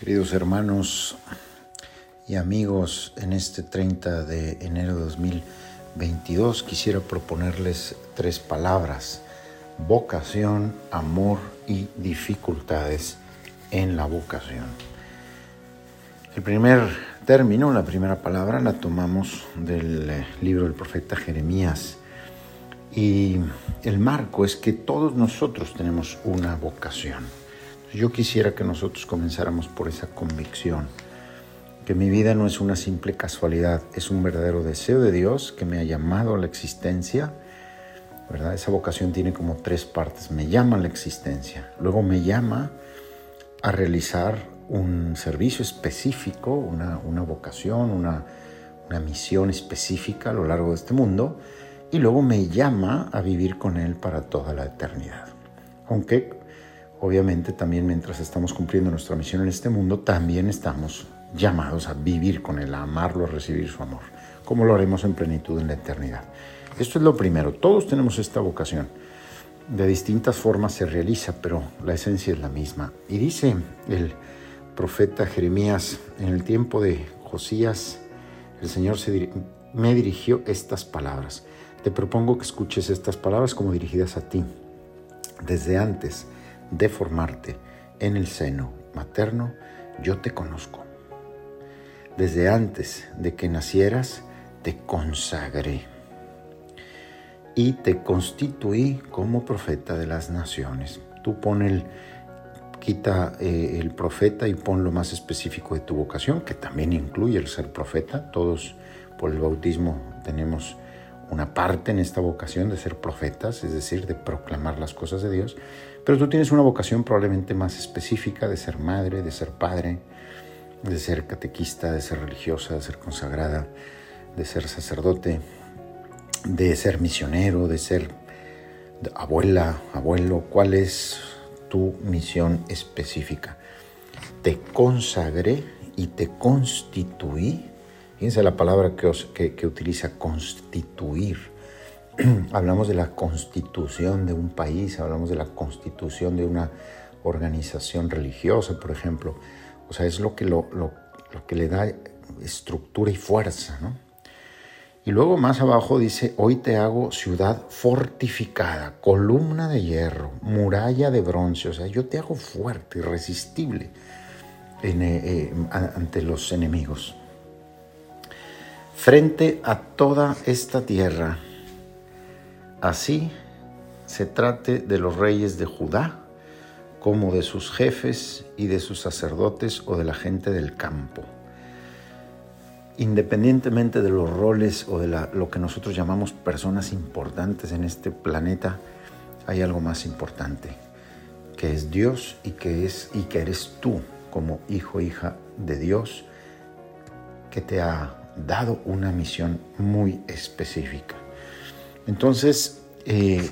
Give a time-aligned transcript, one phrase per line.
[0.00, 1.18] Queridos hermanos
[2.26, 9.20] y amigos, en este 30 de enero de 2022 quisiera proponerles tres palabras,
[9.86, 13.18] vocación, amor y dificultades
[13.70, 14.64] en la vocación.
[16.34, 16.80] El primer
[17.26, 21.98] término, la primera palabra, la tomamos del eh, libro del profeta Jeremías.
[22.90, 23.36] Y
[23.82, 27.39] el marco es que todos nosotros tenemos una vocación.
[27.92, 30.86] Yo quisiera que nosotros comenzáramos por esa convicción,
[31.84, 35.64] que mi vida no es una simple casualidad, es un verdadero deseo de Dios que
[35.64, 37.32] me ha llamado a la existencia.
[38.30, 38.54] ¿verdad?
[38.54, 40.30] Esa vocación tiene como tres partes.
[40.30, 42.70] Me llama a la existencia, luego me llama
[43.60, 48.24] a realizar un servicio específico, una, vocación, una,
[48.88, 51.40] una misión específica a lo largo de este mundo,
[51.90, 55.26] y luego me llama a vivir con Él para toda la eternidad.
[55.88, 56.39] Aunque
[57.00, 62.42] obviamente también mientras estamos cumpliendo nuestra misión en este mundo, también estamos llamados a vivir
[62.42, 64.02] con Él, a amarlo, a recibir su amor,
[64.44, 66.24] como lo haremos en plenitud en la eternidad.
[66.78, 68.88] Esto es lo primero, todos tenemos esta vocación.
[69.68, 72.92] De distintas formas se realiza, pero la esencia es la misma.
[73.08, 73.54] Y dice
[73.88, 74.12] el
[74.74, 78.00] profeta Jeremías, en el tiempo de Josías,
[78.60, 78.96] el Señor
[79.72, 81.44] me dirigió estas palabras.
[81.84, 84.44] Te propongo que escuches estas palabras como dirigidas a ti.
[85.46, 86.26] Desde antes
[86.70, 87.56] de formarte
[87.98, 89.52] en el seno materno,
[90.02, 90.84] yo te conozco.
[92.16, 94.22] Desde antes de que nacieras,
[94.62, 95.86] te consagré
[97.54, 101.00] y te constituí como profeta de las naciones.
[101.22, 101.84] Tú pon el,
[102.78, 107.38] quita eh, el profeta y pon lo más específico de tu vocación, que también incluye
[107.38, 108.30] el ser profeta.
[108.30, 108.74] Todos
[109.18, 110.76] por el bautismo tenemos
[111.30, 115.30] una parte en esta vocación de ser profetas, es decir, de proclamar las cosas de
[115.30, 115.56] Dios,
[116.04, 119.98] pero tú tienes una vocación probablemente más específica de ser madre, de ser padre,
[120.82, 123.68] de ser catequista, de ser religiosa, de ser consagrada,
[124.36, 125.40] de ser sacerdote,
[126.44, 128.08] de ser misionero, de ser
[129.14, 130.44] abuela, abuelo.
[130.50, 131.20] ¿Cuál es
[131.68, 133.58] tu misión específica?
[134.42, 135.62] Te consagré
[135.96, 137.69] y te constituí
[138.20, 141.38] Fíjense la palabra que, utiliza constituir.
[142.52, 146.70] hablamos de la constitución de un país, hablamos de la constitución de una
[147.22, 149.36] organización religiosa, por ejemplo.
[149.88, 150.92] O sea, es lo que, lo, lo,
[151.32, 151.90] lo que le da
[152.42, 153.96] estructura y fuerza, ¿no?
[155.06, 161.22] Y luego más abajo dice, hoy te hago ciudad fortificada, columna de hierro, muralla de
[161.22, 163.88] bronce, o sea, yo te hago fuerte, irresistible
[164.82, 167.16] eh, eh, ante los enemigos
[169.00, 171.38] frente a toda esta tierra.
[172.82, 173.30] Así
[174.04, 176.18] se trate de los reyes de Judá,
[177.00, 181.22] como de sus jefes y de sus sacerdotes o de la gente del campo.
[182.98, 188.80] Independientemente de los roles o de lo que nosotros llamamos personas importantes en este planeta,
[189.46, 190.76] hay algo más importante,
[191.56, 196.26] que es Dios y que es y que eres tú como hijo hija de Dios
[197.50, 201.16] que te ha dado una misión muy específica.
[202.06, 203.50] Entonces, eh,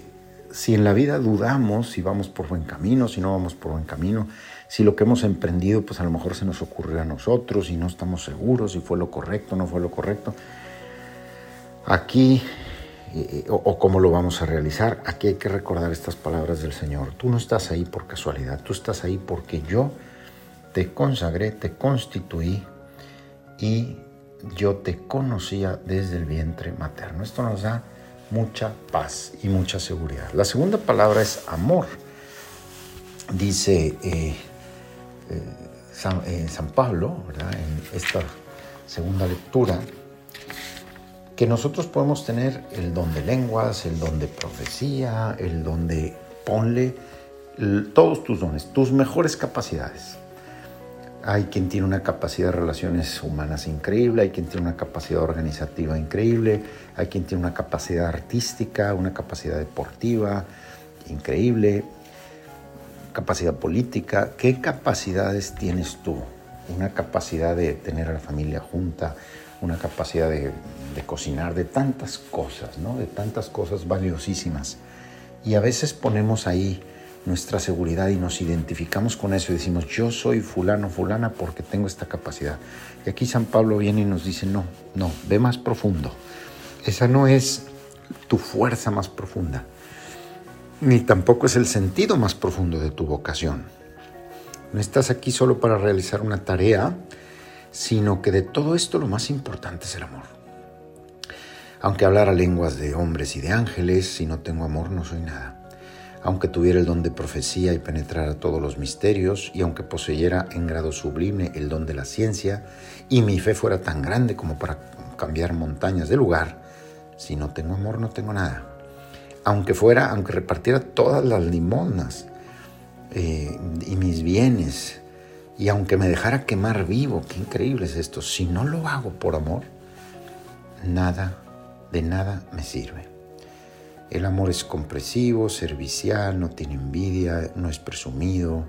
[0.50, 3.84] si en la vida dudamos si vamos por buen camino, si no vamos por buen
[3.84, 4.28] camino,
[4.68, 7.76] si lo que hemos emprendido, pues a lo mejor se nos ocurrió a nosotros y
[7.76, 10.34] no estamos seguros si fue lo correcto o no fue lo correcto.
[11.86, 12.42] Aquí,
[13.14, 16.72] eh, o, o cómo lo vamos a realizar, aquí hay que recordar estas palabras del
[16.72, 17.14] Señor.
[17.16, 19.92] Tú no estás ahí por casualidad, tú estás ahí porque yo
[20.72, 22.62] te consagré, te constituí
[23.58, 23.96] y
[24.56, 27.22] yo te conocía desde el vientre materno.
[27.22, 27.82] Esto nos da
[28.30, 30.30] mucha paz y mucha seguridad.
[30.32, 31.86] La segunda palabra es amor.
[33.32, 34.36] Dice eh,
[35.30, 35.42] eh,
[36.26, 38.20] eh, San, Pablo, en esta
[38.86, 39.80] segunda lectura,
[41.36, 46.16] que nosotros podemos tener el don de lenguas, el don de profecía, el don de
[46.44, 46.96] ponle
[47.92, 50.16] todos tus dones, tus mejores capacidades.
[51.24, 55.98] Hay quien tiene una capacidad de relaciones humanas increíble, hay quien tiene una capacidad organizativa
[55.98, 56.62] increíble,
[56.96, 60.44] hay quien tiene una capacidad artística, una capacidad deportiva
[61.10, 61.84] increíble,
[63.12, 64.30] capacidad política.
[64.36, 66.16] ¿Qué capacidades tienes tú?
[66.74, 69.16] Una capacidad de tener a la familia junta,
[69.60, 70.52] una capacidad de,
[71.06, 72.96] cocinar, de tantas cosas, ¿no?
[72.96, 74.76] De tantas cosas valiosísimas.
[75.44, 76.82] Y a veces ponemos ahí
[77.28, 81.86] nuestra seguridad y nos identificamos con eso y decimos, yo soy fulano, fulana porque tengo
[81.86, 82.58] esta capacidad.
[83.06, 84.64] Y aquí San Pablo viene y nos dice, no,
[84.94, 86.12] no, ve más profundo.
[86.84, 87.66] Esa no es
[88.26, 89.64] tu fuerza más profunda,
[90.80, 93.64] ni tampoco es el sentido más profundo de tu vocación.
[94.72, 96.96] No estás aquí solo para realizar una tarea,
[97.70, 100.24] sino que de todo esto lo más importante es el amor.
[101.80, 105.57] Aunque hablara lenguas de hombres y de ángeles, si no tengo amor no soy nada.
[106.28, 110.66] Aunque tuviera el don de profecía y penetrara todos los misterios, y aunque poseyera en
[110.66, 112.66] grado sublime el don de la ciencia,
[113.08, 114.76] y mi fe fuera tan grande como para
[115.16, 116.60] cambiar montañas de lugar,
[117.16, 118.62] si no tengo amor no tengo nada.
[119.42, 122.26] Aunque fuera, aunque repartiera todas las limonas
[123.12, 125.00] eh, y mis bienes,
[125.56, 129.34] y aunque me dejara quemar vivo, qué increíble es esto, si no lo hago por
[129.34, 129.62] amor,
[130.84, 131.38] nada,
[131.90, 133.17] de nada me sirve.
[134.10, 138.64] El amor es compresivo, servicial, no tiene envidia, no es presumido,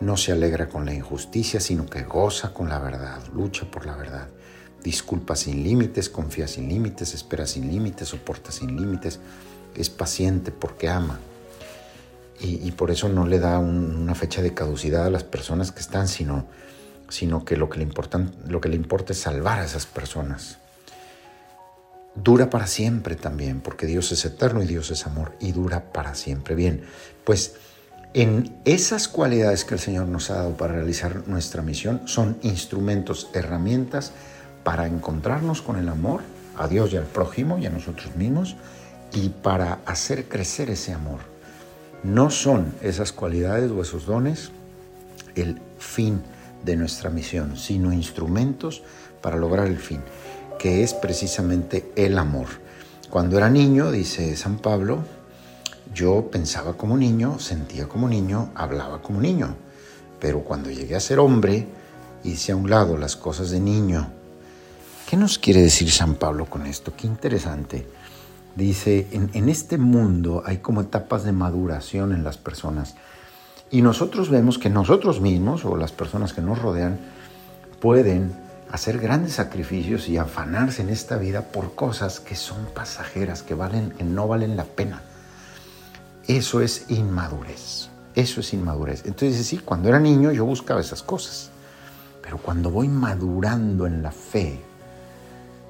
[0.00, 3.96] no se alegra con la injusticia, sino que goza con la verdad, lucha por la
[3.96, 4.28] verdad.
[4.82, 9.18] Disculpa sin límites, confía sin límites, espera sin límites, soporta sin límites,
[9.74, 11.18] es paciente porque ama.
[12.40, 16.08] Y, por eso no le da una fecha de caducidad a las personas que están,
[16.08, 16.46] sino,
[17.08, 17.88] sino que, lo que, le
[18.48, 20.58] lo que le importa es salvar a esas personas
[22.14, 26.14] dura para siempre también, porque Dios es eterno y Dios es amor y dura para
[26.14, 26.54] siempre.
[26.54, 26.82] Bien,
[27.24, 27.54] pues
[28.12, 33.28] en esas cualidades que el Señor nos ha dado para realizar nuestra misión son instrumentos,
[33.34, 34.12] herramientas
[34.62, 36.20] para encontrarnos con el amor
[36.56, 38.56] a Dios y al prójimo y a nosotros mismos
[39.12, 41.20] y para hacer crecer ese amor.
[42.04, 44.52] No son esas cualidades o esos dones
[45.34, 46.22] el fin
[46.64, 48.82] de nuestra misión, sino instrumentos
[49.20, 50.00] para lograr el fin
[50.64, 52.46] que es precisamente el amor.
[53.10, 55.04] Cuando era niño, dice San Pablo,
[55.92, 59.56] yo pensaba como niño, sentía como niño, hablaba como niño.
[60.18, 61.68] Pero cuando llegué a ser hombre,
[62.24, 64.08] hice a un lado las cosas de niño.
[65.06, 66.94] ¿Qué nos quiere decir San Pablo con esto?
[66.96, 67.86] Qué interesante.
[68.56, 72.94] Dice, en, en este mundo hay como etapas de maduración en las personas.
[73.70, 76.98] Y nosotros vemos que nosotros mismos o las personas que nos rodean
[77.82, 78.43] pueden
[78.74, 83.94] hacer grandes sacrificios y afanarse en esta vida por cosas que son pasajeras, que, valen,
[84.02, 85.00] no valen la pena.
[86.26, 87.88] Eso es inmadurez.
[88.16, 89.04] Eso es inmadurez.
[89.06, 91.50] Entonces, sí, cuando era niño yo buscaba esas cosas.
[92.20, 94.60] Pero cuando voy madurando en la fe,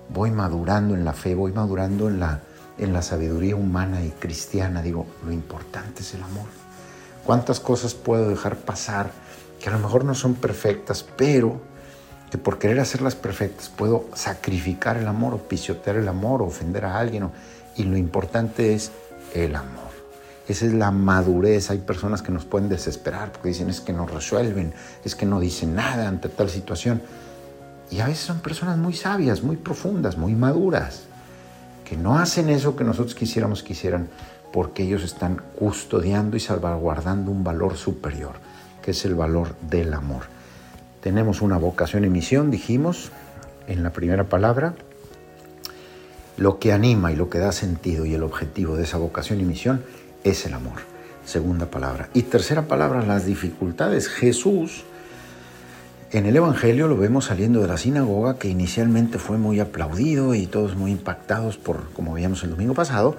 [0.08, 2.40] voy madurando en la fe, voy madurando en la,
[2.78, 6.46] en la sabiduría humana y cristiana, digo, lo importante es el amor.
[7.26, 9.10] ¿Cuántas cosas puedo dejar pasar
[9.60, 11.73] que a lo mejor no son perfectas, pero
[12.38, 16.98] por querer hacerlas perfectas puedo sacrificar el amor o pisotear el amor o ofender a
[16.98, 17.30] alguien.
[17.76, 18.92] y lo importante es
[19.34, 19.84] el amor.
[20.46, 21.70] Esa es la madurez.
[21.70, 25.40] Hay personas que nos pueden desesperar porque dicen es que no resuelven, es que no
[25.40, 27.02] dicen nada ante tal situación.
[27.90, 31.04] Y a veces son personas muy sabias, muy profundas, muy maduras,
[31.84, 34.08] que no hacen eso que nosotros quisiéramos que hicieran
[34.52, 38.32] porque ellos están custodiando y salvaguardando un valor superior,
[38.82, 40.22] que es el valor del amor.
[41.04, 43.12] Tenemos una vocación y misión, dijimos
[43.66, 44.74] en la primera palabra.
[46.38, 49.44] Lo que anima y lo que da sentido y el objetivo de esa vocación y
[49.44, 49.84] misión
[50.24, 50.78] es el amor.
[51.26, 52.08] Segunda palabra.
[52.14, 54.08] Y tercera palabra, las dificultades.
[54.08, 54.84] Jesús,
[56.10, 60.46] en el Evangelio lo vemos saliendo de la sinagoga, que inicialmente fue muy aplaudido y
[60.46, 63.18] todos muy impactados por, como veíamos el domingo pasado.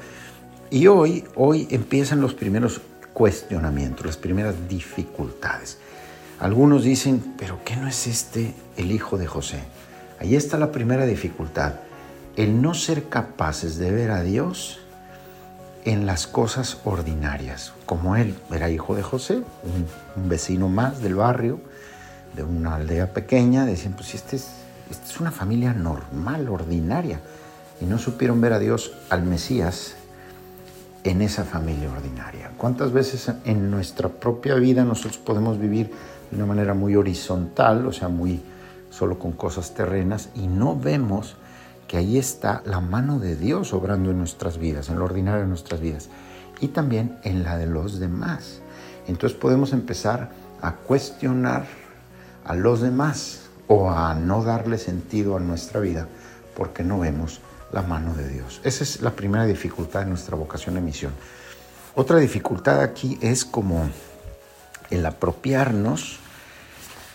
[0.71, 2.81] Y hoy, hoy empiezan los primeros
[3.13, 5.77] cuestionamientos, las primeras dificultades.
[6.39, 9.59] Algunos dicen, pero ¿qué no es este el hijo de José?
[10.19, 11.75] Ahí está la primera dificultad,
[12.35, 14.79] el no ser capaces de ver a Dios
[15.85, 21.59] en las cosas ordinarias, como él era hijo de José, un, vecino más del barrio,
[22.35, 24.47] de una aldea pequeña, decían, pues este es,
[24.89, 27.21] esta es una familia normal, ordinaria,
[27.79, 29.95] y no supieron ver a Dios, al Mesías,
[31.03, 32.51] en esa familia ordinaria.
[32.57, 35.91] ¿Cuántas veces en nuestra propia vida nosotros podemos vivir
[36.31, 38.41] de una manera muy horizontal, o sea, muy
[38.89, 41.35] solo con cosas terrenas, y no vemos
[41.87, 45.47] que ahí está la mano de Dios obrando en nuestras vidas, en lo ordinario de
[45.47, 46.09] nuestras vidas,
[46.59, 48.61] y también en la de los demás.
[49.07, 51.65] Entonces podemos empezar a cuestionar
[52.43, 56.07] a los demás o a no darle sentido a nuestra vida
[56.55, 57.41] porque no vemos
[57.71, 58.61] la mano de Dios.
[58.63, 61.11] Esa es la primera dificultad de nuestra vocación de misión.
[61.95, 63.89] Otra dificultad aquí es como
[64.89, 66.19] el apropiarnos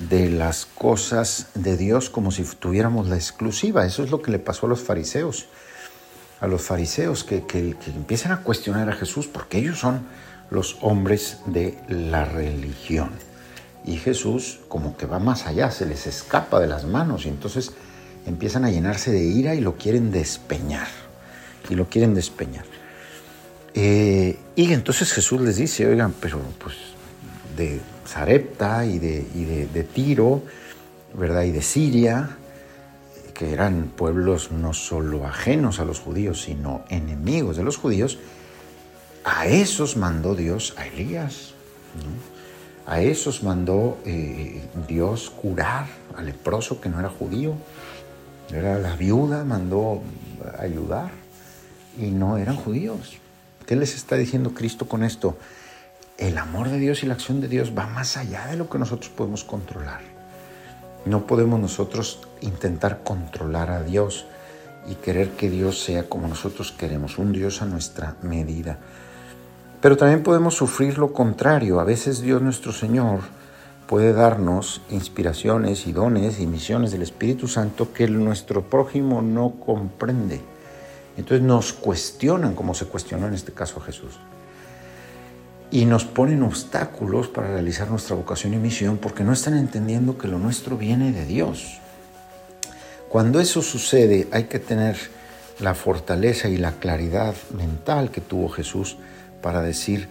[0.01, 3.87] de las cosas de Dios como si tuviéramos la exclusiva.
[3.87, 5.47] Eso es lo que le pasó a los fariseos.
[6.41, 10.07] A los fariseos que, que, empiezan a cuestionar a Jesús porque ellos son
[10.51, 13.11] los hombres de la religión.
[13.85, 17.73] Y Jesús como que va más allá, se les escapa de las manos y entonces
[18.27, 20.89] empiezan a llenarse de ira y lo quieren despeñar.
[21.69, 22.65] Y lo quieren despeñar.
[23.75, 26.75] Eh, y entonces Jesús les dice, oigan, pero pues
[27.61, 30.43] de Sarepta y de, de, Tiro,
[31.13, 31.43] ¿verdad?
[31.43, 32.39] Y de Siria,
[33.35, 38.19] que eran pueblos no solo ajenos a los judíos, sino enemigos de los judíos,
[39.25, 41.53] a esos mandó Dios a Elías.
[42.87, 45.87] A esos mandó eh, Dios curar
[46.17, 47.55] al leproso que no era judío.
[48.51, 50.01] Era la viuda, mandó
[50.59, 51.11] ayudar
[51.99, 53.19] y no eran judíos.
[53.67, 55.37] ¿Qué les está diciendo Cristo con esto?
[56.21, 58.79] El amor de Dios y la acción de Dios va más allá de lo que
[58.79, 60.03] nosotros podemos controlar.
[61.07, 64.27] No podemos nosotros intentar controlar a Dios
[64.87, 68.77] y querer que Dios sea como nosotros queremos, un Dios a nuestra medida.
[69.81, 71.81] Pero también podemos sufrir lo contrario.
[71.81, 73.21] A veces Dios nuestro Señor
[73.87, 80.43] puede darnos inspiraciones y dones y misiones del Espíritu Santo que nuestro prójimo no comprende.
[81.17, 84.19] Entonces nos cuestionan, como se cuestionó en este caso a Jesús.
[85.71, 90.29] Y nos ponen obstáculos para realizar nuestra vocación y misión porque no están entendiendo que
[90.29, 91.79] lo nuestro viene de Dios.
[93.09, 94.97] Cuando eso sucede hay que tener
[95.61, 98.97] la fortaleza y la claridad mental que tuvo Jesús
[99.43, 100.09] para decir,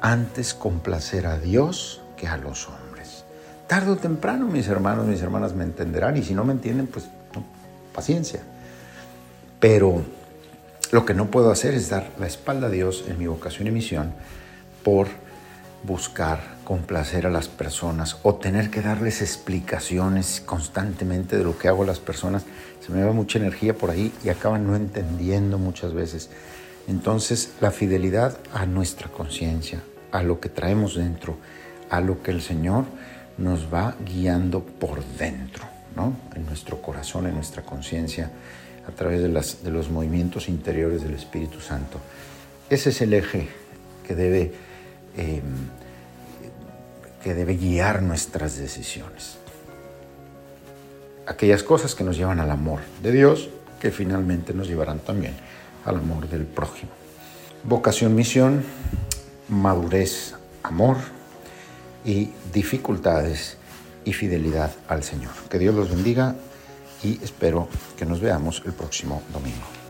[0.00, 3.24] antes complacer a Dios que a los hombres.
[3.66, 7.06] Tarde o temprano mis hermanos, mis hermanas me entenderán y si no me entienden, pues
[7.94, 8.40] paciencia.
[9.60, 10.02] Pero
[10.90, 13.70] lo que no puedo hacer es dar la espalda a Dios en mi vocación y
[13.70, 14.12] misión
[14.82, 15.08] por
[15.82, 21.82] buscar complacer a las personas o tener que darles explicaciones constantemente de lo que hago
[21.82, 22.44] a las personas.
[22.80, 26.30] Se me va mucha energía por ahí y acaban no entendiendo muchas veces.
[26.88, 31.36] Entonces, la fidelidad a nuestra conciencia, a lo que traemos dentro,
[31.90, 32.84] a lo que el Señor
[33.38, 35.64] nos va guiando por dentro,
[35.96, 36.14] ¿no?
[36.34, 38.30] En nuestro corazón, en nuestra conciencia,
[38.86, 41.98] a través de, las, de los movimientos interiores del Espíritu Santo.
[42.68, 43.48] Ese es el eje
[44.06, 44.52] que debe,
[45.16, 45.42] em,
[47.22, 49.38] que debe guiar nuestras decisiones.
[51.26, 53.48] Aquellas cosas que nos llevan al amor de Dios,
[53.80, 55.34] que finalmente nos llevarán también
[55.84, 56.90] al amor del prójimo.
[57.64, 58.64] Vocación, misión,
[59.48, 60.96] madurez, amor
[62.04, 63.56] y dificultades
[64.04, 65.32] y fidelidad al Señor.
[65.48, 66.34] Que Dios los bendiga
[67.02, 69.81] y espero que nos veamos el próximo domingo.